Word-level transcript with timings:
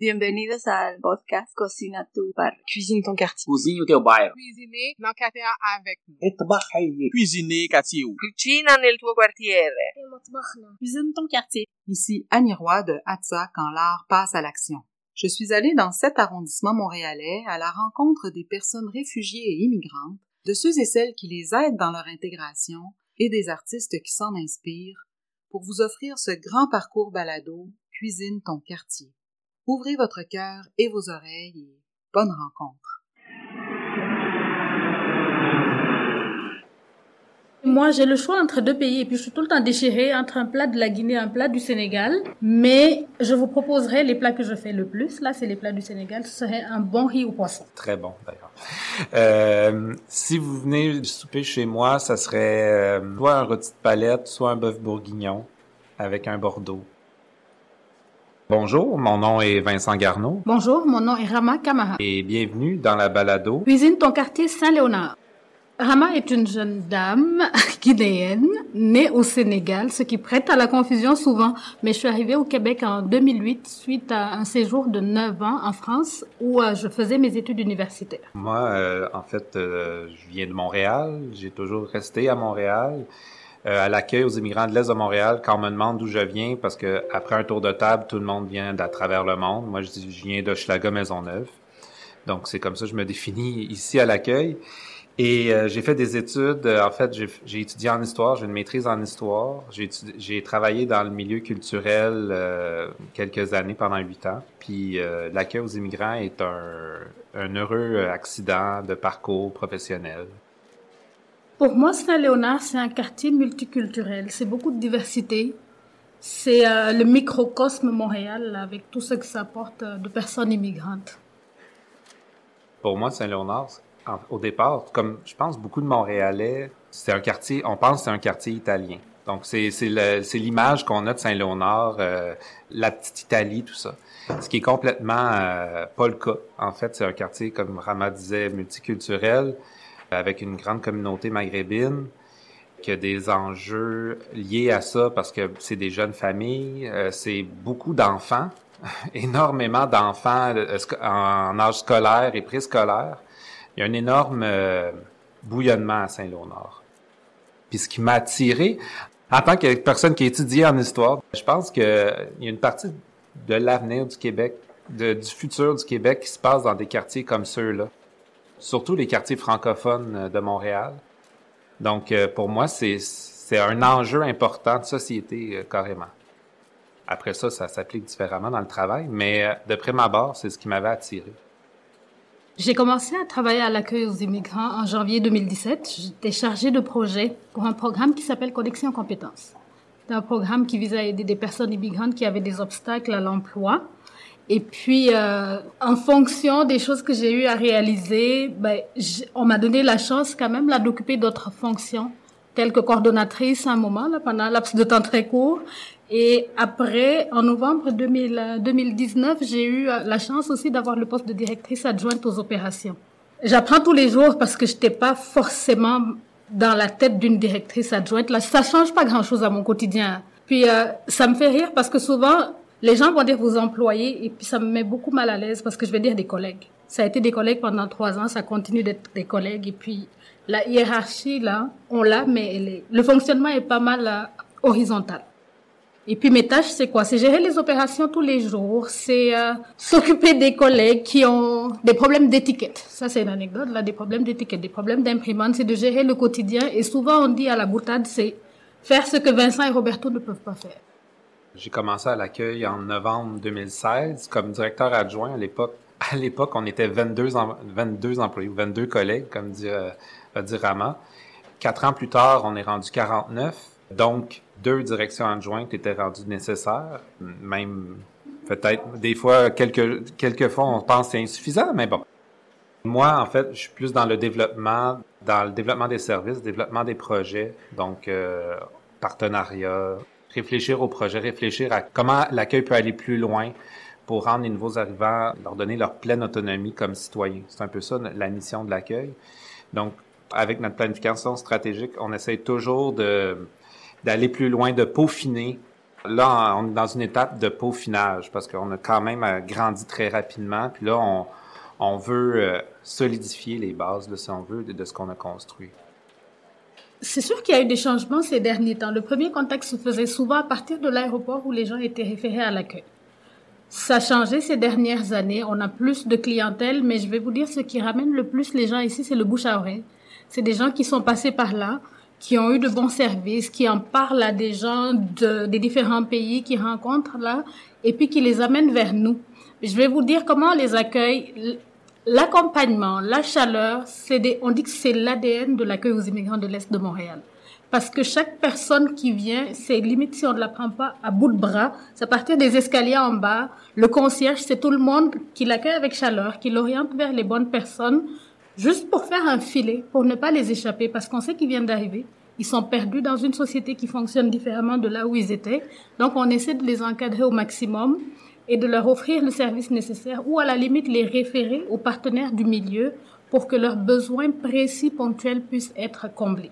Bienvenue 0.00 0.48
Bienvenidos 0.48 0.66
al 0.66 0.98
podcast 0.98 1.52
Cocina 1.54 2.08
tu 2.14 2.32
bar. 2.34 2.56
Cuisine 2.64 3.02
ton 3.02 3.14
quartier. 3.14 3.44
Cuisine 3.44 3.82
o 3.82 3.84
teu 3.84 4.00
bairro. 4.00 4.32
Cuisiner 4.32 4.94
dans 4.98 5.12
quartier 5.12 5.42
avec 5.76 6.00
nous. 6.08 6.16
Cuisiner 7.10 7.68
quartier. 7.68 8.04
Tuo 8.98 9.14
quartiere. 9.14 9.92
Cuisine 10.78 11.12
ton 11.14 11.26
quartier. 11.26 11.66
Ici 11.86 12.26
Annie 12.30 12.54
Roy 12.54 12.82
de 12.84 12.94
Hatza 13.04 13.50
quand 13.54 13.70
l'art 13.72 14.06
passe 14.08 14.34
à 14.34 14.40
l'action. 14.40 14.78
Je 15.12 15.26
suis 15.26 15.52
allée 15.52 15.74
dans 15.74 15.92
cet 15.92 16.18
arrondissement 16.18 16.72
montréalais 16.72 17.44
à 17.46 17.58
la 17.58 17.70
rencontre 17.70 18.30
des 18.30 18.44
personnes 18.44 18.88
réfugiées 18.88 19.52
et 19.52 19.64
immigrantes, 19.64 20.18
de 20.46 20.54
ceux 20.54 20.78
et 20.78 20.86
celles 20.86 21.12
qui 21.14 21.28
les 21.28 21.54
aident 21.54 21.76
dans 21.76 21.92
leur 21.92 22.06
intégration 22.06 22.94
et 23.18 23.28
des 23.28 23.50
artistes 23.50 24.00
qui 24.02 24.12
s'en 24.14 24.34
inspirent 24.34 25.04
pour 25.50 25.62
vous 25.62 25.82
offrir 25.82 26.16
ce 26.16 26.30
grand 26.30 26.70
parcours 26.70 27.10
balado 27.10 27.68
Cuisine 27.92 28.40
ton 28.40 28.60
quartier. 28.60 29.12
Ouvrez 29.72 29.94
votre 29.94 30.22
cœur 30.28 30.64
et 30.78 30.88
vos 30.88 31.10
oreilles 31.10 31.54
et 31.56 31.78
bonne 32.12 32.32
rencontre. 32.32 33.04
Moi, 37.62 37.92
j'ai 37.92 38.04
le 38.04 38.16
choix 38.16 38.42
entre 38.42 38.62
deux 38.62 38.76
pays 38.76 39.02
et 39.02 39.04
puis 39.04 39.16
je 39.16 39.22
suis 39.22 39.30
tout 39.30 39.42
le 39.42 39.46
temps 39.46 39.60
déchirée 39.60 40.12
entre 40.12 40.38
un 40.38 40.46
plat 40.46 40.66
de 40.66 40.76
la 40.76 40.88
Guinée 40.88 41.12
et 41.12 41.18
un 41.18 41.28
plat 41.28 41.46
du 41.46 41.60
Sénégal. 41.60 42.16
Mais 42.42 43.06
je 43.20 43.32
vous 43.32 43.46
proposerai 43.46 44.02
les 44.02 44.16
plats 44.16 44.32
que 44.32 44.42
je 44.42 44.56
fais 44.56 44.72
le 44.72 44.86
plus. 44.86 45.20
Là, 45.20 45.32
c'est 45.32 45.46
les 45.46 45.54
plats 45.54 45.70
du 45.70 45.82
Sénégal. 45.82 46.26
Ce 46.26 46.36
serait 46.36 46.64
un 46.64 46.80
bon 46.80 47.06
riz 47.06 47.24
au 47.24 47.30
poisson. 47.30 47.64
Très 47.76 47.96
bon, 47.96 48.14
d'ailleurs. 48.26 48.50
Euh, 49.14 49.94
si 50.08 50.38
vous 50.38 50.62
venez 50.62 51.04
souper 51.04 51.44
chez 51.44 51.64
moi, 51.64 52.00
ça 52.00 52.16
serait 52.16 52.98
euh, 52.98 53.16
soit 53.16 53.36
un 53.36 53.42
rôti 53.44 53.70
de 53.70 53.82
palette, 53.84 54.26
soit 54.26 54.50
un 54.50 54.56
bœuf 54.56 54.80
bourguignon 54.80 55.46
avec 55.96 56.26
un 56.26 56.38
bordeaux. 56.38 56.82
Bonjour, 58.54 58.98
mon 58.98 59.16
nom 59.16 59.40
est 59.40 59.60
Vincent 59.60 59.94
Garneau 59.94 60.42
Bonjour, 60.44 60.84
mon 60.84 61.00
nom 61.00 61.16
est 61.16 61.24
Rama 61.24 61.58
Kamara. 61.58 61.94
et 62.00 62.24
bienvenue 62.24 62.78
dans 62.78 62.96
la 62.96 63.08
balado. 63.08 63.60
Cuisine 63.60 63.96
ton 63.96 64.10
quartier 64.10 64.48
Saint-Léonard. 64.48 65.16
Rama 65.78 66.16
est 66.16 66.32
une 66.32 66.48
jeune 66.48 66.82
dame 66.90 67.44
guinéenne 67.80 68.48
née 68.74 69.08
au 69.08 69.22
Sénégal, 69.22 69.92
ce 69.92 70.02
qui 70.02 70.18
prête 70.18 70.50
à 70.50 70.56
la 70.56 70.66
confusion 70.66 71.14
souvent. 71.14 71.54
Mais 71.84 71.92
je 71.92 71.98
suis 72.00 72.08
arrivée 72.08 72.34
au 72.34 72.42
Québec 72.42 72.82
en 72.82 73.02
2008 73.02 73.68
suite 73.68 74.10
à 74.10 74.32
un 74.32 74.44
séjour 74.44 74.88
de 74.88 74.98
9 74.98 75.40
ans 75.42 75.60
en 75.64 75.72
France 75.72 76.24
où 76.40 76.60
euh, 76.60 76.74
je 76.74 76.88
faisais 76.88 77.18
mes 77.18 77.36
études 77.36 77.60
universitaires. 77.60 78.18
Moi, 78.34 78.58
euh, 78.58 79.08
en 79.14 79.22
fait, 79.22 79.54
euh, 79.54 80.08
je 80.08 80.28
viens 80.28 80.48
de 80.48 80.52
Montréal. 80.52 81.20
J'ai 81.34 81.52
toujours 81.52 81.86
resté 81.86 82.28
à 82.28 82.34
Montréal. 82.34 83.04
Euh, 83.66 83.84
à 83.84 83.88
l'accueil 83.90 84.24
aux 84.24 84.30
immigrants 84.30 84.66
de 84.66 84.74
l'Est 84.74 84.88
de 84.88 84.94
Montréal, 84.94 85.42
quand 85.44 85.56
on 85.56 85.58
me 85.58 85.68
demande 85.70 85.98
d'où 85.98 86.06
je 86.06 86.18
viens, 86.18 86.56
parce 86.56 86.76
que 86.76 87.04
après 87.12 87.34
un 87.34 87.44
tour 87.44 87.60
de 87.60 87.70
table, 87.72 88.06
tout 88.08 88.18
le 88.18 88.24
monde 88.24 88.48
vient 88.48 88.72
d'à 88.72 88.88
travers 88.88 89.22
le 89.22 89.36
monde. 89.36 89.66
Moi, 89.66 89.82
je 89.82 89.90
dis, 89.90 90.10
je 90.10 90.24
viens 90.24 90.42
de 90.42 90.54
Schlaga 90.54 90.90
Maisonneuve. 90.90 91.46
Donc, 92.26 92.48
c'est 92.48 92.58
comme 92.58 92.74
ça 92.74 92.86
que 92.86 92.90
je 92.90 92.96
me 92.96 93.04
définis 93.04 93.64
ici 93.70 94.00
à 94.00 94.06
l'accueil. 94.06 94.56
Et 95.18 95.52
euh, 95.52 95.68
j'ai 95.68 95.82
fait 95.82 95.94
des 95.94 96.16
études. 96.16 96.64
euh, 96.64 96.82
en 96.82 96.90
fait, 96.90 97.12
j'ai- 97.44 97.60
étudié 97.60 97.90
en 97.90 98.00
histoire. 98.00 98.36
J'ai 98.36 98.46
une 98.46 98.52
maîtrise 98.52 98.86
en 98.86 99.02
histoire. 99.02 99.64
J'ai 99.70 100.42
travaillé 100.42 100.86
dans 100.86 101.02
le 101.02 101.10
milieu 101.10 101.40
culturel 101.40 102.28
euh, 102.30 102.88
quelques 103.12 103.52
années, 103.52 103.74
pendant 103.74 103.98
huit 103.98 104.24
ans. 104.24 104.42
Puis 104.58 104.98
euh, 104.98 105.28
l'accueil 105.34 105.60
aux 105.60 105.66
immigrants 105.68 106.14
est 106.14 106.40
un, 106.40 107.00
un 107.34 107.54
heureux 107.56 108.06
accident 108.08 108.80
de 108.82 108.94
parcours 108.94 109.52
professionnel. 109.52 110.26
Pour 111.60 111.76
moi, 111.76 111.92
Saint-Léonard, 111.92 112.62
c'est 112.62 112.78
un 112.78 112.88
quartier 112.88 113.30
multiculturel. 113.30 114.30
C'est 114.30 114.46
beaucoup 114.46 114.70
de 114.70 114.80
diversité. 114.80 115.54
C'est 116.18 116.66
euh, 116.66 116.94
le 116.94 117.04
microcosme 117.04 117.90
Montréal 117.90 118.56
avec 118.56 118.90
tout 118.90 119.02
ce 119.02 119.12
que 119.12 119.26
ça 119.26 119.40
apporte 119.40 119.82
euh, 119.82 119.98
de 119.98 120.08
personnes 120.08 120.52
immigrantes. 120.52 121.18
Pour 122.80 122.96
moi, 122.96 123.10
Saint-Léonard, 123.10 123.68
au 124.30 124.38
départ, 124.38 124.86
comme 124.90 125.18
je 125.26 125.34
pense 125.34 125.58
beaucoup 125.58 125.82
de 125.82 125.86
Montréalais, 125.86 126.72
c'est 126.90 127.12
un 127.12 127.20
quartier, 127.20 127.60
on 127.66 127.76
pense 127.76 127.98
que 127.98 128.04
c'est 128.04 128.10
un 128.10 128.18
quartier 128.18 128.54
italien. 128.54 128.96
Donc, 129.26 129.44
c'est 129.44 129.68
l'image 130.38 130.86
qu'on 130.86 131.06
a 131.06 131.12
de 131.12 131.18
Saint-Léonard, 131.18 131.96
euh, 131.98 132.34
la 132.70 132.90
petite 132.90 133.20
Italie, 133.20 133.64
tout 133.64 133.74
ça. 133.74 133.96
Ce 134.40 134.48
qui 134.48 134.56
est 134.56 134.62
complètement 134.62 135.28
euh, 135.30 135.84
pas 135.94 136.08
le 136.08 136.14
cas. 136.14 136.36
En 136.56 136.72
fait, 136.72 136.96
c'est 136.96 137.04
un 137.04 137.12
quartier, 137.12 137.50
comme 137.50 137.78
Rama 137.78 138.08
disait, 138.08 138.48
multiculturel, 138.48 139.56
avec 140.10 140.40
une 140.40 140.56
grande 140.56 140.82
communauté 140.82 141.30
maghrébine, 141.30 142.06
qui 142.80 142.92
a 142.92 142.96
des 142.96 143.28
enjeux 143.28 144.18
liés 144.32 144.70
à 144.70 144.80
ça 144.80 145.10
parce 145.10 145.32
que 145.32 145.50
c'est 145.58 145.76
des 145.76 145.90
jeunes 145.90 146.12
familles, 146.12 146.88
euh, 146.88 147.10
c'est 147.10 147.42
beaucoup 147.42 147.94
d'enfants, 147.94 148.50
énormément 149.14 149.86
d'enfants 149.86 150.54
euh, 150.56 150.78
en 151.02 151.58
âge 151.58 151.80
scolaire 151.80 152.30
et 152.34 152.42
préscolaire. 152.42 153.18
Il 153.76 153.80
y 153.80 153.82
a 153.82 153.86
un 153.86 153.92
énorme 153.92 154.42
euh, 154.42 154.90
bouillonnement 155.42 156.02
à 156.02 156.08
Saint-Léonard. 156.08 156.82
Puis 157.68 157.78
ce 157.78 157.88
qui 157.88 158.00
m'a 158.00 158.14
attiré, 158.14 158.78
en 159.30 159.40
tant 159.42 159.56
que 159.56 159.72
personne 159.76 160.14
qui 160.14 160.24
étudie 160.24 160.64
en 160.64 160.76
histoire, 160.76 161.20
je 161.32 161.42
pense 161.42 161.70
qu'il 161.70 161.84
y 161.84 162.48
a 162.48 162.50
une 162.50 162.58
partie 162.58 162.88
de 163.46 163.54
l'avenir 163.54 164.06
du 164.06 164.16
Québec, 164.16 164.54
du 164.88 165.22
futur 165.22 165.76
du 165.76 165.84
Québec 165.84 166.20
qui 166.20 166.28
se 166.28 166.38
passe 166.38 166.64
dans 166.64 166.74
des 166.74 166.86
quartiers 166.86 167.22
comme 167.22 167.44
ceux-là. 167.44 167.88
Surtout 168.60 168.94
les 168.94 169.06
quartiers 169.06 169.36
francophones 169.36 170.14
euh, 170.14 170.28
de 170.28 170.38
Montréal. 170.38 170.92
Donc, 171.80 172.12
euh, 172.12 172.28
pour 172.28 172.48
moi, 172.48 172.68
c'est 172.68 172.98
un 173.58 173.82
enjeu 173.82 174.22
important 174.22 174.78
de 174.78 174.84
société, 174.84 175.56
euh, 175.56 175.62
carrément. 175.64 176.06
Après 177.08 177.34
ça, 177.34 177.50
ça 177.50 177.66
s'applique 177.66 178.04
différemment 178.04 178.50
dans 178.50 178.60
le 178.60 178.68
travail, 178.68 179.06
mais 179.10 179.58
de 179.66 179.74
prime 179.74 179.98
abord, 179.98 180.36
c'est 180.36 180.48
ce 180.48 180.56
qui 180.56 180.68
m'avait 180.68 180.90
attiré. 180.90 181.32
J'ai 182.56 182.74
commencé 182.74 183.16
à 183.16 183.24
travailler 183.24 183.62
à 183.62 183.70
l'accueil 183.70 184.06
aux 184.06 184.14
immigrants 184.14 184.82
en 184.82 184.86
janvier 184.86 185.18
2017. 185.18 185.90
J'étais 185.98 186.30
chargée 186.30 186.70
de 186.70 186.78
projet 186.78 187.34
pour 187.52 187.64
un 187.64 187.72
programme 187.72 188.14
qui 188.14 188.22
s'appelle 188.22 188.52
Connexion 188.52 188.92
Compétences. 188.92 189.54
C'est 190.06 190.14
un 190.14 190.22
programme 190.22 190.66
qui 190.66 190.78
vise 190.78 190.94
à 190.94 191.02
aider 191.02 191.24
des 191.24 191.36
personnes 191.36 191.72
immigrantes 191.72 192.14
qui 192.14 192.26
avaient 192.26 192.40
des 192.40 192.60
obstacles 192.60 193.14
à 193.14 193.20
l'emploi. 193.20 193.82
Et 194.52 194.58
puis, 194.58 195.10
euh, 195.14 195.58
en 195.80 195.94
fonction 195.94 196.64
des 196.64 196.80
choses 196.80 197.02
que 197.02 197.12
j'ai 197.12 197.30
eu 197.30 197.46
à 197.46 197.54
réaliser, 197.54 198.48
ben, 198.48 198.80
on 199.36 199.44
m'a 199.44 199.58
donné 199.58 199.84
la 199.84 199.96
chance 199.96 200.34
quand 200.34 200.50
même 200.50 200.68
là 200.68 200.80
d'occuper 200.80 201.16
d'autres 201.16 201.52
fonctions, 201.52 202.10
telles 202.56 202.72
que 202.72 202.80
coordonnatrice 202.80 203.68
à 203.68 203.70
un 203.70 203.76
moment, 203.76 204.08
là, 204.08 204.18
pendant 204.18 204.42
un 204.42 204.50
laps 204.50 204.74
de 204.74 204.82
temps 204.82 205.02
très 205.02 205.28
court. 205.28 205.60
Et 206.10 206.48
après, 206.56 207.28
en 207.30 207.44
novembre 207.44 207.92
2000, 207.92 208.38
euh, 208.38 208.58
2019, 208.58 209.38
j'ai 209.42 209.64
eu 209.64 209.88
euh, 209.88 210.00
la 210.04 210.18
chance 210.18 210.50
aussi 210.50 210.68
d'avoir 210.72 210.96
le 210.96 211.06
poste 211.06 211.28
de 211.28 211.32
directrice 211.32 211.86
adjointe 211.86 212.26
aux 212.26 212.40
opérations. 212.40 212.96
J'apprends 213.44 213.78
tous 213.78 213.92
les 213.92 214.08
jours 214.08 214.36
parce 214.36 214.56
que 214.56 214.66
je 214.66 214.72
n'étais 214.72 214.90
pas 214.90 215.14
forcément 215.14 216.00
dans 216.50 216.74
la 216.74 216.88
tête 216.88 217.20
d'une 217.20 217.38
directrice 217.38 217.92
adjointe. 217.92 218.28
Là, 218.30 218.40
ça 218.40 218.64
change 218.64 218.92
pas 218.92 219.04
grand-chose 219.04 219.44
à 219.44 219.48
mon 219.48 219.62
quotidien. 219.62 220.22
Puis 220.46 220.68
euh, 220.68 220.86
ça 221.06 221.28
me 221.28 221.36
fait 221.36 221.46
rire 221.46 221.70
parce 221.72 221.88
que 221.88 222.00
souvent, 222.00 222.56
les 222.82 222.96
gens 222.96 223.12
vont 223.12 223.22
dire 223.24 223.36
vos 223.38 223.56
employés 223.58 224.24
et 224.24 224.30
puis 224.30 224.44
ça 224.44 224.58
me 224.58 224.66
met 224.66 224.84
beaucoup 224.84 225.10
mal 225.10 225.28
à 225.30 225.36
l'aise 225.36 225.62
parce 225.62 225.76
que 225.76 225.86
je 225.86 225.92
vais 225.92 226.00
dire 226.00 226.14
des 226.14 226.24
collègues. 226.26 226.66
Ça 226.88 227.02
a 227.02 227.06
été 227.06 227.20
des 227.20 227.30
collègues 227.30 227.60
pendant 227.60 227.86
trois 227.88 228.18
ans, 228.18 228.28
ça 228.28 228.42
continue 228.42 228.82
d'être 228.82 229.10
des 229.14 229.24
collègues 229.24 229.68
et 229.68 229.72
puis 229.72 230.08
la 230.48 230.66
hiérarchie 230.66 231.38
là, 231.40 231.68
on 231.90 232.02
l'a, 232.02 232.24
mais 232.26 232.56
elle 232.56 232.68
est- 232.68 232.84
le 232.90 233.02
fonctionnement 233.02 233.48
est 233.50 233.60
pas 233.60 233.80
mal 233.80 234.06
euh, 234.06 234.68
horizontal. 234.68 235.22
Et 236.08 236.16
puis 236.16 236.30
mes 236.30 236.46
tâches, 236.46 236.70
c'est 236.70 236.88
quoi? 236.88 237.04
C'est 237.04 237.18
gérer 237.18 237.38
les 237.38 237.56
opérations 237.58 238.08
tous 238.08 238.22
les 238.22 238.40
jours, 238.40 238.88
c'est 238.88 239.36
euh, 239.36 239.52
s'occuper 239.76 240.34
des 240.34 240.56
collègues 240.56 241.02
qui 241.04 241.24
ont 241.24 241.68
des 241.84 241.94
problèmes 241.94 242.28
d'étiquette. 242.28 242.78
Ça, 242.88 243.08
c'est 243.08 243.22
une 243.22 243.28
anecdote, 243.28 243.68
là, 243.70 243.82
des 243.82 243.92
problèmes 243.92 244.24
d'étiquette, 244.24 244.60
des 244.62 244.70
problèmes 244.70 245.02
d'imprimante, 245.04 245.54
c'est 245.56 245.64
de 245.64 245.74
gérer 245.74 246.02
le 246.02 246.14
quotidien. 246.14 246.62
Et 246.72 246.82
souvent, 246.82 247.24
on 247.24 247.28
dit 247.28 247.48
à 247.48 247.54
la 247.54 247.66
boutade, 247.66 248.06
c'est 248.06 248.34
faire 248.82 249.06
ce 249.06 249.18
que 249.18 249.30
Vincent 249.30 249.62
et 249.62 249.70
Roberto 249.70 250.10
ne 250.10 250.18
peuvent 250.18 250.40
pas 250.40 250.54
faire. 250.54 250.72
J'ai 251.54 251.70
commencé 251.70 252.08
à 252.08 252.16
l'accueil 252.16 252.66
en 252.66 252.78
novembre 252.78 253.40
2016 253.40 254.28
comme 254.28 254.52
directeur 254.52 254.92
adjoint 254.94 255.34
à 255.34 255.36
l'époque. 255.36 255.74
À 256.12 256.16
l'époque, 256.16 256.52
on 256.54 256.64
était 256.64 256.86
22, 256.86 257.36
em- 257.36 257.56
22 257.62 258.20
employés, 258.20 258.48
ou 258.48 258.54
22 258.54 258.86
collègues, 258.86 259.28
comme 259.28 259.50
dit, 259.50 259.68
euh, 259.68 259.90
Rama. 260.34 260.98
Quatre 261.58 261.84
ans 261.84 261.92
plus 261.92 262.08
tard, 262.08 262.40
on 262.46 262.56
est 262.56 262.62
rendu 262.62 262.90
49. 262.90 263.54
Donc, 263.90 264.40
deux 264.62 264.82
directions 264.82 265.26
adjointes 265.26 265.74
étaient 265.74 265.92
rendues 265.92 266.24
nécessaires. 266.26 267.00
Même, 267.20 267.98
peut-être, 268.48 268.92
des 268.96 269.14
fois, 269.14 269.50
quelques, 269.50 270.16
quelques 270.16 270.48
fois, 270.48 270.64
on 270.64 270.80
pense 270.80 271.08
que 271.08 271.12
c'est 271.12 271.22
insuffisant, 271.22 271.74
mais 271.74 271.86
bon. 271.86 272.02
Moi, 272.82 273.14
en 273.20 273.26
fait, 273.26 273.48
je 273.52 273.58
suis 273.58 273.70
plus 273.70 273.92
dans 273.92 274.06
le 274.06 274.16
développement, 274.16 275.00
dans 275.20 275.44
le 275.44 275.50
développement 275.50 275.86
des 275.88 275.98
services, 275.98 276.40
développement 276.40 276.82
des 276.82 276.94
projets, 276.94 277.54
donc 277.76 278.08
euh, 278.08 278.56
partenariat, 279.02 279.98
réfléchir 280.34 280.80
au 280.82 280.88
projet, 280.88 281.18
réfléchir 281.18 281.72
à 281.72 281.82
comment 281.82 282.24
l'accueil 282.30 282.62
peut 282.62 282.74
aller 282.74 282.92
plus 282.92 283.16
loin 283.16 283.52
pour 284.06 284.24
rendre 284.24 284.44
les 284.44 284.50
nouveaux 284.50 284.78
arrivants, 284.78 285.32
leur 285.44 285.54
donner 285.54 285.76
leur 285.76 285.94
pleine 285.94 286.22
autonomie 286.22 286.72
comme 286.72 286.94
citoyens. 286.94 287.42
C'est 287.48 287.62
un 287.62 287.68
peu 287.68 287.80
ça 287.80 287.98
la 287.98 288.28
mission 288.28 288.64
de 288.64 288.70
l'accueil. 288.70 289.12
Donc, 289.72 289.92
avec 290.32 290.60
notre 290.60 290.76
planification 290.76 291.36
stratégique, 291.36 291.92
on 291.98 292.12
essaie 292.12 292.36
toujours 292.38 292.92
d'aller 292.92 294.28
plus 294.28 294.48
loin, 294.48 294.72
de 294.72 294.84
peaufiner 294.84 295.58
Là, 296.06 296.56
on 296.56 296.68
est 296.68 296.74
dans 296.74 296.86
une 296.86 297.02
étape 297.02 297.38
de 297.38 297.48
peaufinage 297.48 298.30
parce 298.30 298.48
qu'on 298.48 298.70
a 298.72 298.78
quand 298.78 299.00
même 299.00 299.22
euh, 299.22 299.40
grandi 299.40 299.84
très 299.84 300.08
rapidement. 300.08 300.70
Puis 300.70 300.86
là, 300.86 300.98
on, 300.98 301.26
on 301.78 301.96
veut 301.98 302.36
euh, 302.36 302.60
solidifier 302.82 303.58
les 303.58 303.72
bases, 303.72 304.08
là, 304.08 304.16
si 304.16 304.30
on 304.30 304.40
veut, 304.42 304.64
de 304.64 304.84
ce 304.84 304.92
qu'on 304.92 305.10
a 305.10 305.14
construit. 305.14 305.70
C'est 307.02 307.22
sûr 307.22 307.42
qu'il 307.42 307.54
y 307.54 307.58
a 307.58 307.62
eu 307.62 307.66
des 307.66 307.76
changements 307.76 308.20
ces 308.20 308.40
derniers 308.40 308.74
temps. 308.74 308.90
Le 308.90 309.00
premier 309.00 309.30
contact 309.30 309.64
se 309.64 309.76
faisait 309.76 310.06
souvent 310.06 310.34
à 310.34 310.42
partir 310.42 310.78
de 310.78 310.88
l'aéroport 310.88 311.46
où 311.46 311.52
les 311.52 311.64
gens 311.64 311.78
étaient 311.78 312.02
référés 312.02 312.42
à 312.42 312.50
l'accueil. 312.50 312.84
Ça 313.70 313.96
a 313.96 314.00
changé 314.00 314.40
ces 314.40 314.56
dernières 314.56 315.12
années. 315.12 315.42
On 315.44 315.60
a 315.60 315.68
plus 315.68 316.06
de 316.06 316.16
clientèle, 316.16 316.82
mais 316.82 316.98
je 316.98 317.08
vais 317.08 317.18
vous 317.18 317.30
dire 317.30 317.48
ce 317.48 317.60
qui 317.60 317.80
ramène 317.80 318.12
le 318.12 318.24
plus 318.24 318.52
les 318.52 318.66
gens 318.66 318.80
ici, 318.80 319.04
c'est 319.04 319.14
le 319.14 319.24
bouche 319.24 319.46
à 319.46 319.58
oreille. 319.58 319.82
C'est 320.28 320.42
des 320.42 320.52
gens 320.52 320.72
qui 320.72 320.84
sont 320.84 321.00
passés 321.00 321.32
par 321.32 321.54
là, 321.54 321.80
qui 322.18 322.36
ont 322.36 322.50
eu 322.50 322.58
de 322.58 322.68
bons 322.68 322.90
services, 322.90 323.48
qui 323.48 323.68
en 323.68 323.78
parlent 323.78 324.22
à 324.22 324.32
des 324.32 324.52
gens 324.52 324.92
de, 324.92 325.46
des 325.46 325.58
différents 325.58 326.04
pays 326.04 326.42
qu'ils 326.42 326.60
rencontrent 326.60 327.18
là, 327.18 327.44
et 327.82 327.92
puis 327.92 328.08
qui 328.08 328.20
les 328.20 328.40
amènent 328.40 328.72
vers 328.72 328.92
nous. 328.92 329.18
Je 329.62 329.74
vais 329.74 329.86
vous 329.86 330.02
dire 330.02 330.24
comment 330.24 330.50
on 330.52 330.56
les 330.56 330.74
accueille. 330.74 331.58
L'accompagnement, 332.06 333.00
la 333.00 333.22
chaleur, 333.22 333.84
des, 334.08 334.38
on 334.40 334.52
dit 334.52 334.62
que 334.62 334.70
c'est 334.70 334.94
l'ADN 334.94 335.54
de 335.56 335.64
l'accueil 335.64 335.92
aux 335.92 336.00
immigrants 336.00 336.38
de 336.38 336.46
l'Est 336.46 336.72
de 336.72 336.78
Montréal. 336.78 337.20
Parce 337.70 337.90
que 337.90 338.02
chaque 338.02 338.38
personne 338.38 338.94
qui 338.94 339.12
vient, 339.12 339.48
c'est 339.52 339.78
limite 339.80 340.14
si 340.14 340.24
on 340.26 340.32
ne 340.32 340.38
la 340.38 340.48
prend 340.48 340.70
pas 340.70 340.94
à 341.02 341.10
bout 341.10 341.30
de 341.30 341.36
bras, 341.36 341.72
c'est 341.94 342.04
à 342.04 342.06
partir 342.06 342.38
des 342.38 342.56
escaliers 342.56 342.96
en 342.96 343.12
bas. 343.12 343.50
Le 343.74 343.86
concierge, 343.86 344.40
c'est 344.40 344.60
tout 344.60 344.70
le 344.70 344.78
monde 344.78 345.14
qui 345.34 345.44
l'accueille 345.44 345.74
avec 345.74 345.92
chaleur, 345.92 346.38
qui 346.38 346.48
l'oriente 346.48 346.94
vers 346.94 347.12
les 347.12 347.22
bonnes 347.22 347.50
personnes, 347.50 348.04
juste 348.56 348.90
pour 348.90 349.04
faire 349.04 349.28
un 349.28 349.38
filet, 349.38 349.84
pour 349.92 350.02
ne 350.02 350.14
pas 350.14 350.30
les 350.30 350.50
échapper, 350.50 350.88
parce 350.88 351.06
qu'on 351.06 351.20
sait 351.20 351.34
qu'ils 351.34 351.48
viennent 351.48 351.66
d'arriver. 351.66 352.06
Ils 352.38 352.46
sont 352.46 352.62
perdus 352.62 353.02
dans 353.02 353.18
une 353.18 353.34
société 353.34 353.74
qui 353.74 353.86
fonctionne 353.86 354.30
différemment 354.30 354.78
de 354.78 354.88
là 354.88 355.06
où 355.06 355.14
ils 355.14 355.30
étaient. 355.30 355.62
Donc, 355.98 356.12
on 356.16 356.30
essaie 356.30 356.54
de 356.54 356.64
les 356.64 356.82
encadrer 356.82 357.24
au 357.24 357.30
maximum 357.30 357.98
et 358.50 358.56
de 358.56 358.66
leur 358.66 358.88
offrir 358.88 359.22
le 359.24 359.30
service 359.30 359.70
nécessaire 359.70 360.22
ou 360.26 360.40
à 360.40 360.44
la 360.44 360.56
limite 360.56 360.88
les 360.88 361.04
référer 361.04 361.64
aux 361.70 361.78
partenaires 361.78 362.32
du 362.32 362.44
milieu 362.44 362.92
pour 363.30 363.46
que 363.46 363.54
leurs 363.54 363.76
besoins 363.76 364.32
précis, 364.32 364.90
ponctuels 364.90 365.40
puissent 365.40 365.72
être 365.76 366.12
comblés. 366.12 366.50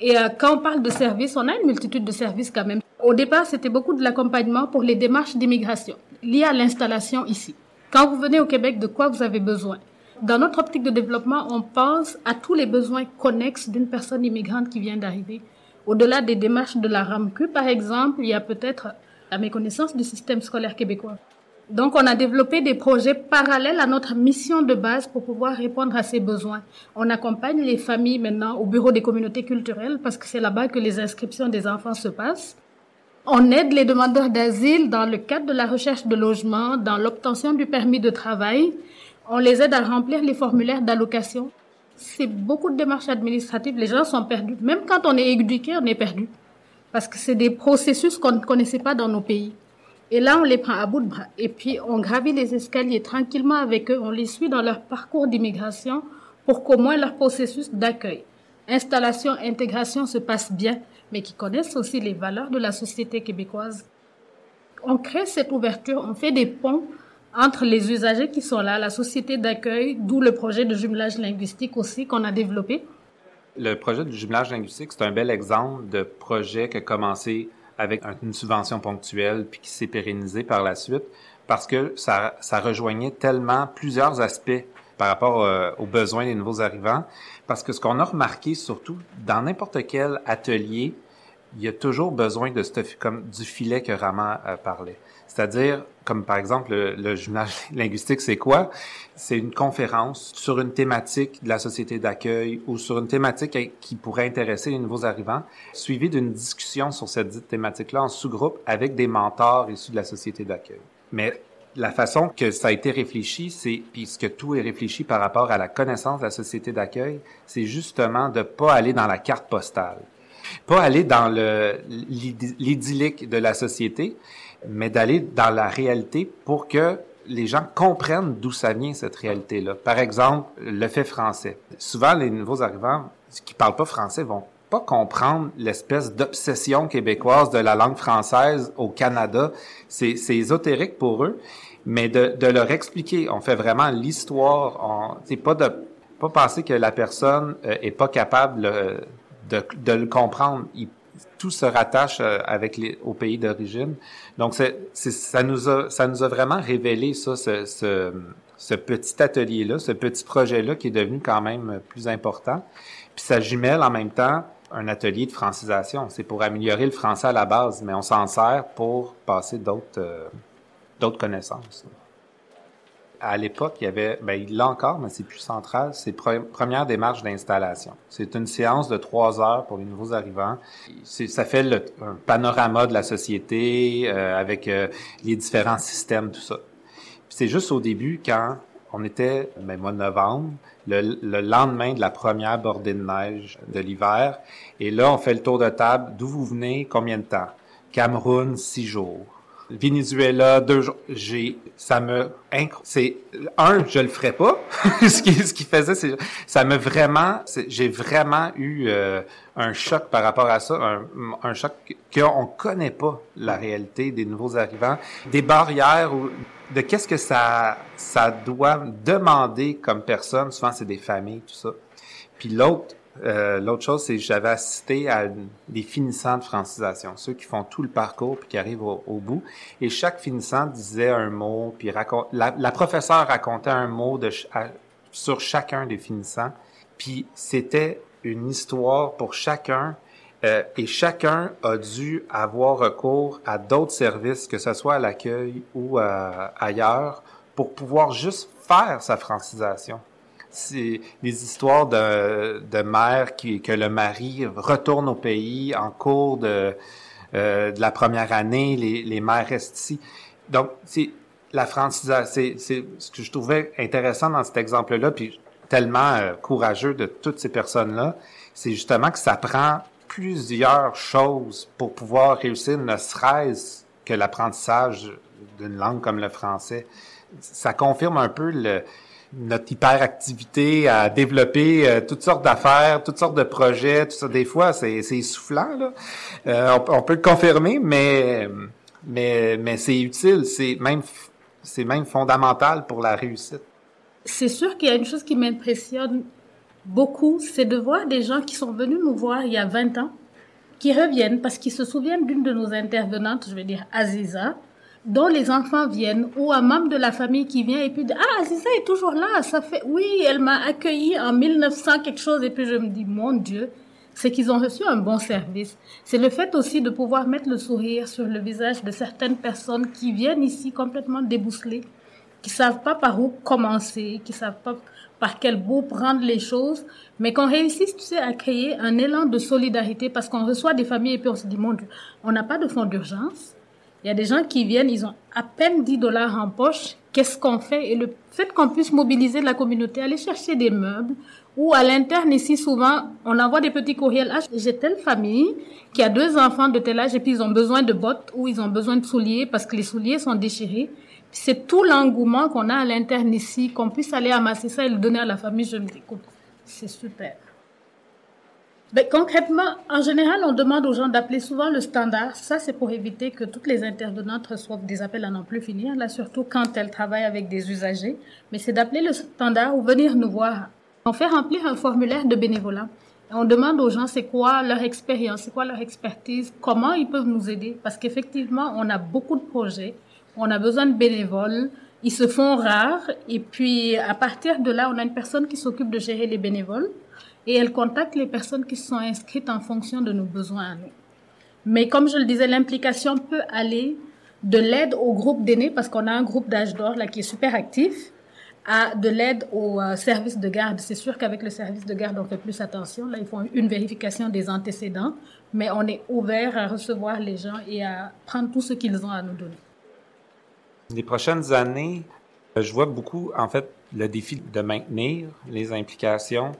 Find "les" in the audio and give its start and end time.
4.82-4.94, 12.54-12.66, 27.60-27.76, 30.78-30.98, 33.74-33.84, 39.36-39.60, 40.22-40.32, 43.76-43.88, 50.44-50.56, 52.32-52.54, 54.10-54.24, 62.00-62.14, 67.66-67.92, 104.70-104.80, 127.26-127.46, 132.14-132.30, 152.76-152.98, 179.78-179.84, 185.24-185.36, 258.76-259.02, 259.02-259.20, 305.26-305.50, 326.20-326.38, 349.74-349.82, 363.66-363.84, 386.26-386.38, 388.14-388.26, 407.18-407.38, 410.90-411.02, 415.48-415.72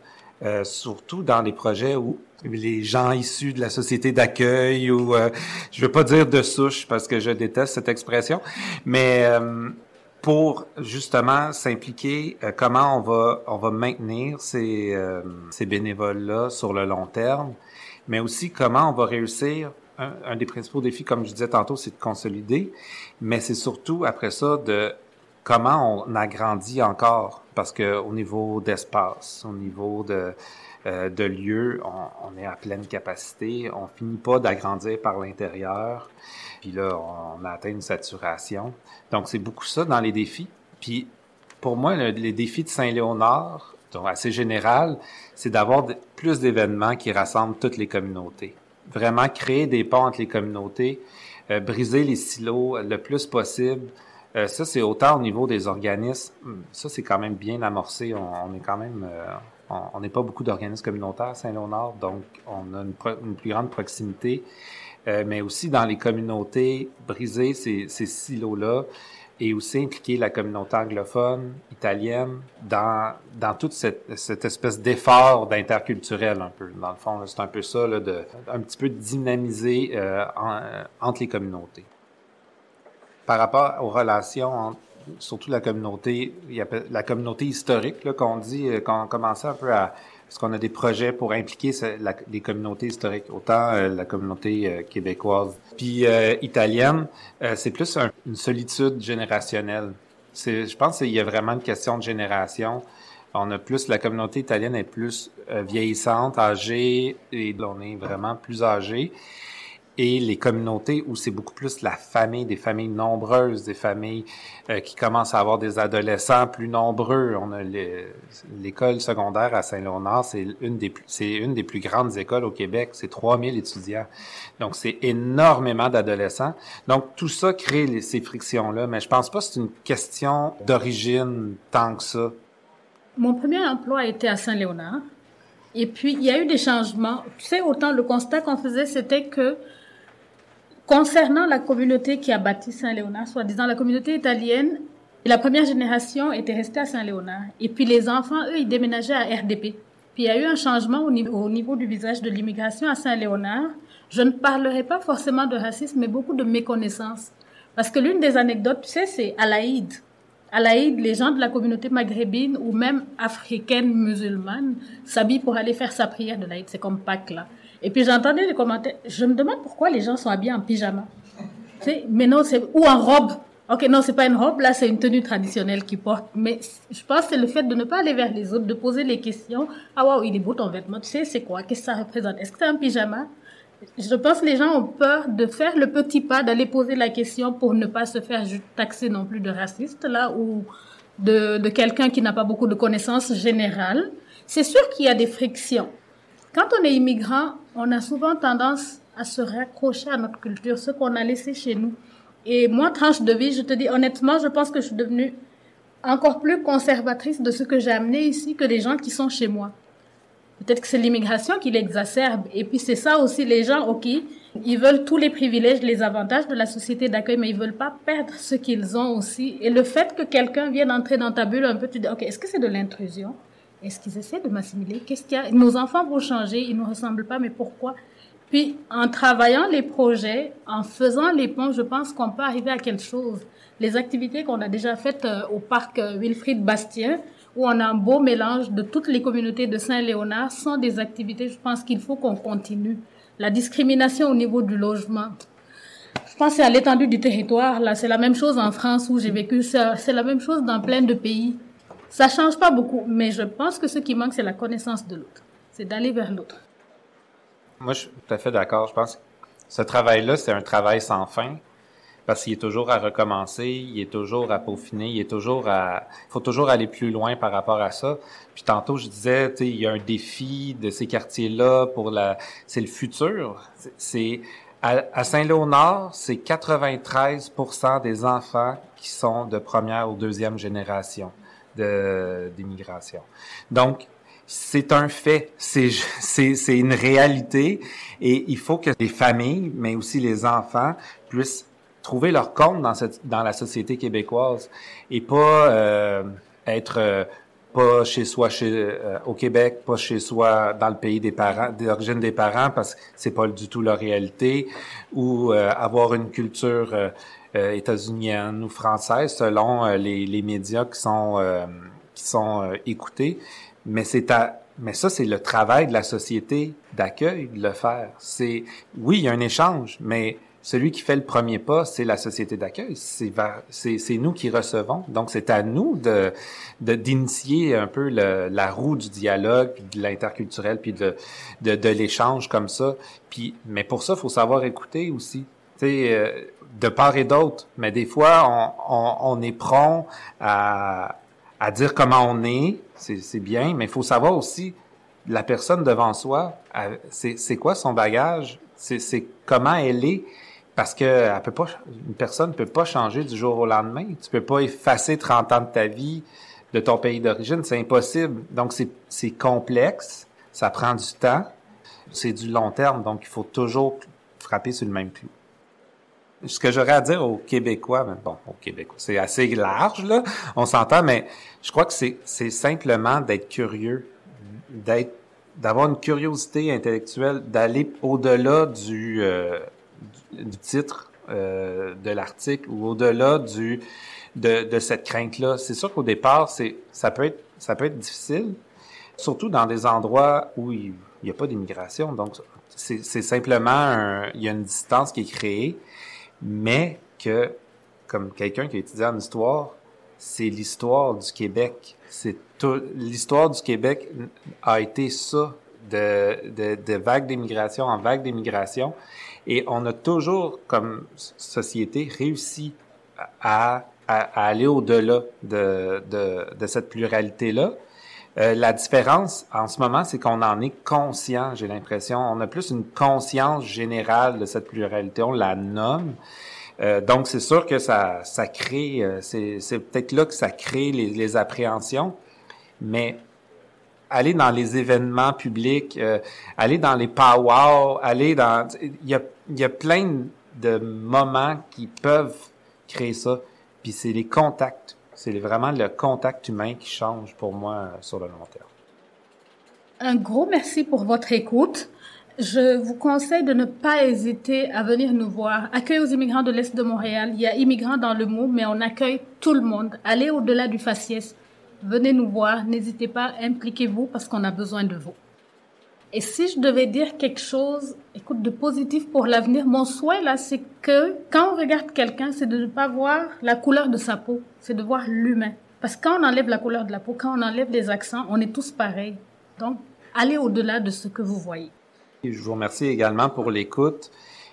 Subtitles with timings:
[0.42, 5.30] euh, surtout dans les projets où les gens issus de la société d'accueil ou euh,
[5.73, 8.40] je veux pas dire de souche parce que je déteste cette expression,
[8.85, 9.71] mais euh,
[10.23, 16.50] pour justement s'impliquer, euh, comment on va on va maintenir ces euh, ces bénévoles là
[16.50, 17.54] sur le long terme,
[18.07, 19.73] mais aussi comment on va réussir.
[20.00, 22.73] Un, un des principaux défis, comme je disais tantôt, c'est de consolider,
[23.21, 24.92] mais c'est surtout après ça de
[25.45, 30.35] comment on agrandit encore, parce que au niveau d'espace, au niveau de
[30.87, 36.09] euh, de lieux, on, on, est à pleine capacité, on finit pas d'agrandir par l'intérieur,
[36.61, 38.73] puis là on a atteint une saturation.
[39.11, 40.49] Donc c'est beaucoup ça dans les défis.
[40.80, 41.09] Puis
[41.61, 44.99] pour moi, le, les défis de Saint-Léonard, donc assez général,
[45.35, 48.54] c'est d'avoir plus d'événements qui rassemblent toutes les communautés.
[48.92, 51.00] Vraiment créer des ponts entre les communautés,
[51.50, 53.88] euh, briser les silos le plus possible.
[54.37, 56.35] Euh, ça, c'est autant au niveau des organismes.
[56.73, 58.14] Ça, c'est quand même bien amorcé.
[58.14, 59.08] On, est quand même...
[59.11, 59.26] Euh,
[59.70, 63.68] on n'est pas beaucoup d'organismes communautaires à Saint-Léonard, donc on a une, une plus grande
[63.70, 64.42] proximité.
[65.08, 68.85] Euh, mais aussi dans les communautés, briser ces, ces silos-là
[69.40, 76.50] et aussi impliquer la communauté anglophone, italienne, dans, dans toute cette, espèce d'effort d'interculturel un
[76.50, 76.70] peu.
[76.73, 80.61] Dans le fond, c'est un peu ça, là, de, un petit peu dynamiser euh, en,
[81.00, 81.85] entre les communautés.
[83.28, 84.80] Par rapport aux relations entre
[85.18, 86.35] surtout la communauté,
[86.90, 89.94] la communauté historique qu'on dit, euh, qu'on commençait un peu à,
[90.26, 94.52] parce qu'on a des projets pour impliquer la, les communautés historiques, autant euh, la communauté
[94.66, 97.06] euh, québécoise, puis euh, italienne,
[97.42, 99.92] euh, c'est plus un, une solitude générationnelle.
[100.32, 102.82] C'est, je pense qu'il y a vraiment une question de génération.
[103.35, 108.37] On a plus, la communauté italienne est plus euh, vieillissante, âgée, et on est vraiment
[108.37, 109.12] plus âgé
[109.98, 114.24] et les communautés où c'est beaucoup plus la famille, des familles nombreuses, des familles
[114.70, 117.34] euh, qui commencent à avoir des adolescents plus nombreux.
[117.34, 117.62] On a
[118.62, 122.90] l'école secondaire à Saint-Léonard, c'est une des c'est une des plus grandes écoles au Québec,
[122.92, 124.06] c'est 3000 étudiants.
[124.60, 126.54] Donc c'est énormément d'adolescents.
[126.86, 130.54] Donc tout ça crée ces frictions là, mais je pense pas que c'est une question
[130.64, 132.30] d'origine tant que ça.
[133.16, 135.00] Mon premier emploi a été à Saint-Léonard.
[135.74, 137.24] Et puis, il y a eu des changements.
[137.36, 139.58] Tu sais, autant le constat qu'on faisait, c'était que
[140.88, 144.80] Concernant la communauté qui a bâti Saint-Léonard, soi-disant la communauté italienne,
[145.26, 147.42] la première génération était restée à Saint-Léonard.
[147.61, 149.75] Et puis les enfants, eux, ils déménageaient à RDP.
[150.14, 152.88] Puis il y a eu un changement au niveau, au niveau du visage de l'immigration
[152.88, 153.68] à Saint-Léonard.
[154.09, 157.33] Je ne parlerai pas forcément de racisme, mais beaucoup de méconnaissance.
[157.76, 159.92] Parce que l'une des anecdotes, tu sais, c'est à l'Aïd.
[160.50, 165.75] À l'Aïd, les gens de la communauté maghrébine ou même africaine musulmane s'habillent pour aller
[165.75, 166.64] faire sa prière de l'Aïd.
[166.66, 167.47] C'est comme Pâques, là.
[167.82, 168.97] Et puis j'entendais les commentaires.
[169.06, 171.06] Je me demande pourquoi les gens sont habillés en pyjama.
[172.08, 173.32] mais non, c'est ou en robe.
[173.70, 174.61] Ok, non, c'est pas une robe.
[174.61, 176.30] Là, c'est une tenue traditionnelle qu'ils portent.
[176.35, 176.58] Mais
[176.90, 179.04] je pense que c'est le fait de ne pas aller vers les autres, de poser
[179.04, 179.68] les questions.
[179.94, 181.00] Ah waouh, il est beau ton vêtement.
[181.00, 181.62] Tu sais, c'est quoi?
[181.62, 182.38] Qu'est-ce que ça représente?
[182.38, 183.26] Est-ce que c'est un pyjama?
[183.97, 187.11] Je pense que les gens ont peur de faire le petit pas, d'aller poser la
[187.11, 188.42] question pour ne pas se faire
[188.75, 190.64] taxer non plus de raciste là ou
[191.18, 194.11] de, de quelqu'un qui n'a pas beaucoup de connaissances générales.
[194.47, 195.88] C'est sûr qu'il y a des frictions.
[196.54, 200.90] Quand on est immigrant, on a souvent tendance à se raccrocher à notre culture, ce
[200.90, 201.94] qu'on a laissé chez nous.
[202.44, 205.32] Et moi, tranche de vie, je te dis honnêtement, je pense que je suis devenue
[206.02, 209.47] encore plus conservatrice de ce que j'ai amené ici que les gens qui sont chez
[209.47, 209.70] moi.
[210.58, 212.49] Peut-être que c'est l'immigration qui l'exacerbe.
[212.52, 214.06] Et puis c'est ça aussi, les gens, ok,
[214.64, 217.94] ils veulent tous les privilèges, les avantages de la société d'accueil, mais ils veulent pas
[218.04, 219.56] perdre ce qu'ils ont aussi.
[219.61, 222.25] Et le fait que quelqu'un vienne entrer dans ta bulle un peu, tu dis, ok,
[222.25, 223.37] est-ce que c'est de l'intrusion?
[223.82, 225.00] Est-ce qu'ils essaient de m'assimiler?
[225.00, 225.50] Qu'est-ce qu'il y a?
[225.50, 227.94] Nos enfants vont changer, ils ne nous ressemblent pas, mais pourquoi?
[228.50, 232.78] Puis, en travaillant les projets, en faisant les ponts, je pense qu'on peut arriver à
[232.78, 233.40] quelque chose.
[233.78, 237.20] Les activités qu'on a déjà faites euh, au parc euh, Wilfrid Bastien,
[237.54, 241.48] où on a un beau mélange de toutes les communautés de Saint-Léonard, sont des activités,
[241.48, 242.98] je pense qu'il faut qu'on continue.
[243.38, 245.29] La discrimination au niveau du logement,
[246.26, 247.81] je pense à l'étendue du territoire.
[247.81, 249.62] Là, c'est la même chose en France où j'ai vécu.
[249.62, 251.57] C'est la même chose dans plein de pays.
[252.11, 255.16] Ça change pas beaucoup, mais je pense que ce qui manque, c'est la connaissance de
[255.16, 255.42] l'autre.
[255.73, 256.61] C'est d'aller vers l'autre.
[257.81, 258.88] Moi, je suis tout à fait d'accord.
[258.88, 259.21] Je pense que
[259.68, 261.57] ce travail-là, c'est un travail sans fin
[262.29, 266.03] parce qu'il est toujours à recommencer, il est toujours à peaufiner, il est toujours à,
[266.29, 268.18] il faut toujours aller plus loin par rapport à ça.
[268.55, 272.11] Puis tantôt, je disais, tu sais, il y a un défi de ces quartiers-là pour
[272.11, 273.62] la, c'est le futur.
[273.97, 274.42] C'est,
[274.83, 281.33] à, Saint-Léonard, c'est 93% des enfants qui sont de première ou deuxième génération
[282.56, 283.20] d'immigration.
[283.70, 284.06] Donc,
[284.46, 285.90] c'est un fait, c'est
[286.68, 287.80] une réalité
[288.20, 290.94] et il faut que les familles, mais aussi les enfants,
[291.28, 291.66] puissent
[292.02, 294.70] trouver leur compte dans cette dans la société québécoise
[295.10, 296.22] et pas euh,
[296.66, 297.24] être euh,
[297.72, 301.70] pas chez soi chez euh, au Québec, pas chez soi dans le pays des parents,
[301.70, 304.68] d'origine des parents parce que c'est pas du tout leur réalité
[305.12, 306.92] ou avoir une culture
[307.57, 311.64] euh, états-unienne ou française selon euh, les, les, médias qui sont euh,
[312.14, 313.38] qui sont écoutés.
[313.87, 318.11] Mais c'est à mais ça, c'est le travail de la société d'accueil de le faire.
[318.18, 318.64] C'est
[318.98, 320.37] oui, il y a un échange, mais
[320.68, 322.94] celui qui fait le premier pas, c'est la société d'accueil.
[322.94, 325.02] C'est nous qui recevons.
[325.09, 326.35] Donc, c'est à nous de
[326.83, 331.16] d'initier un peu la roue du dialogue, puis de l'interculturel, puis de
[331.62, 332.96] de, l'échange comme ça.
[333.31, 335.46] Puis, mais pour ça, il faut savoir écouter aussi.
[335.78, 337.66] Sais, de part et d'autre.
[337.78, 340.07] Mais des fois, on, est prompt
[340.38, 341.16] à,
[341.74, 344.74] dire comment on est, c'est bien, mais il faut savoir aussi
[345.28, 346.59] la personne devant soi,
[347.09, 350.24] c'est quoi son bagage, c'est comment elle est,
[350.78, 351.66] parce que elle peut pas,
[352.06, 354.04] une personne ne peut pas changer du jour au lendemain.
[354.22, 356.22] Tu peux pas effacer 30 ans de ta vie
[356.72, 358.44] de ton pays d'origine, c'est impossible.
[358.52, 358.72] Donc
[359.08, 361.44] c'est complexe, ça prend du temps,
[362.12, 363.98] c'est du long terme, donc il faut toujours
[364.38, 365.28] frapper sur le même clou.
[366.46, 370.22] Ce que j'aurais à dire aux Québécois, ben bon, aux Québécois, c'est assez large, là,
[370.54, 371.26] on s'entend, mais
[371.60, 374.08] je crois que c'est, c'est simplement d'être curieux,
[374.70, 375.12] d'être,
[375.56, 379.58] d'avoir une curiosité intellectuelle, d'aller au-delà du, euh,
[380.32, 383.80] du, titre euh, de l'article ou au-delà du
[384.36, 385.58] de, de cette crainte-là.
[385.58, 388.54] C'est sûr qu'au départ, c'est ça peut être ça peut être difficile,
[389.16, 392.12] surtout dans des endroits où il n'y a pas d'immigration.
[392.12, 392.36] Donc,
[392.68, 395.78] c'est, simplement un, il y a une distance qui est créée
[396.40, 397.50] mais que,
[398.06, 399.70] comme quelqu'un qui a étudié en histoire,
[400.18, 401.96] c'est l'histoire du Québec.
[402.08, 402.36] C'est
[402.94, 404.08] l'histoire du Québec
[404.62, 405.54] a été ça,
[405.90, 408.94] de, de, de vague d'immigration en vague d'immigration.
[409.46, 412.74] Et on a toujours, comme société, réussi
[413.40, 417.72] à, à, aller au-delà de, de, de, cette pluralité-là.
[418.38, 422.18] Euh, la différence en ce moment, c'est qu'on en est conscient, j'ai l'impression.
[422.18, 426.14] On a plus une conscience générale de cette pluralité, on la nomme.
[426.81, 430.92] Euh, donc, c'est sûr que ça, ça crée, euh, c'est peut-être là que ça crée
[430.92, 432.14] les, les, appréhensions,
[432.81, 433.18] mais
[434.11, 436.18] aller dans les événements publics, euh,
[436.57, 438.68] aller dans les powwows, aller dans...
[438.81, 440.25] Il y a, il y a plein
[440.57, 442.37] de moments qui peuvent
[442.87, 443.40] créer ça,
[443.83, 444.97] puis c'est les contacts.
[445.14, 448.66] C'est vraiment le contact humain qui change pour moi sur le long terme.
[450.01, 451.90] Un gros merci pour votre écoute.
[452.38, 455.68] Je vous conseille de ne pas hésiter à venir nous voir.
[455.73, 457.33] Accueil aux immigrants de l'Est de Montréal.
[457.35, 459.99] Il y a immigrants dans le mot, mais on accueille tout le monde.
[460.05, 461.35] Allez au-delà du faciès.
[461.82, 462.64] Venez nous voir.
[462.64, 465.14] N'hésitez pas, impliquez-vous parce qu'on a besoin de vous.
[466.12, 470.38] Et si je devais dire quelque chose, écoute, de positif pour l'avenir, mon souhait là,
[470.38, 474.16] c'est que quand on regarde quelqu'un, c'est de ne pas voir la couleur de sa
[474.16, 475.52] peau, c'est de voir l'humain.
[475.82, 478.24] Parce que quand on enlève la couleur de la peau, quand on enlève les accents,
[478.30, 479.16] on est tous pareils.
[479.60, 479.78] Donc,
[480.14, 481.70] allez au-delà de ce que vous voyez.
[482.24, 484.10] Je vous remercie également pour l'écoute.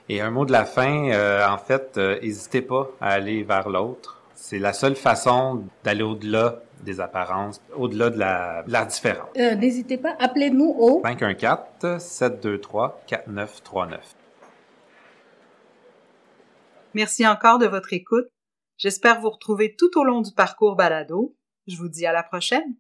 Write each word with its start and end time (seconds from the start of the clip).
Et 0.09 0.19
un 0.21 0.29
mot 0.31 0.45
de 0.45 0.51
la 0.51 0.65
fin, 0.65 1.09
euh, 1.09 1.47
en 1.47 1.57
fait, 1.57 1.97
n'hésitez 1.97 2.61
pas 2.61 2.89
à 2.99 3.13
aller 3.13 3.43
vers 3.43 3.69
l'autre. 3.69 4.21
C'est 4.35 4.59
la 4.59 4.73
seule 4.73 4.95
façon 4.95 5.63
d'aller 5.83 6.03
au-delà 6.03 6.61
des 6.83 6.99
apparences, 6.99 7.61
au-delà 7.75 8.09
de 8.09 8.19
la, 8.19 8.63
la 8.67 8.85
différence. 8.85 9.29
Euh, 9.37 9.55
n'hésitez 9.55 9.97
pas, 9.97 10.15
appelez-nous 10.19 10.75
au 10.77 11.01
514-723-4939. 11.03 13.99
Merci 16.93 17.25
encore 17.27 17.59
de 17.59 17.65
votre 17.65 17.93
écoute. 17.93 18.27
J'espère 18.77 19.21
vous 19.21 19.29
retrouver 19.29 19.75
tout 19.75 19.97
au 19.97 20.03
long 20.03 20.21
du 20.21 20.33
parcours 20.33 20.75
balado. 20.75 21.35
Je 21.67 21.77
vous 21.77 21.89
dis 21.89 22.05
à 22.05 22.13
la 22.13 22.23
prochaine. 22.23 22.75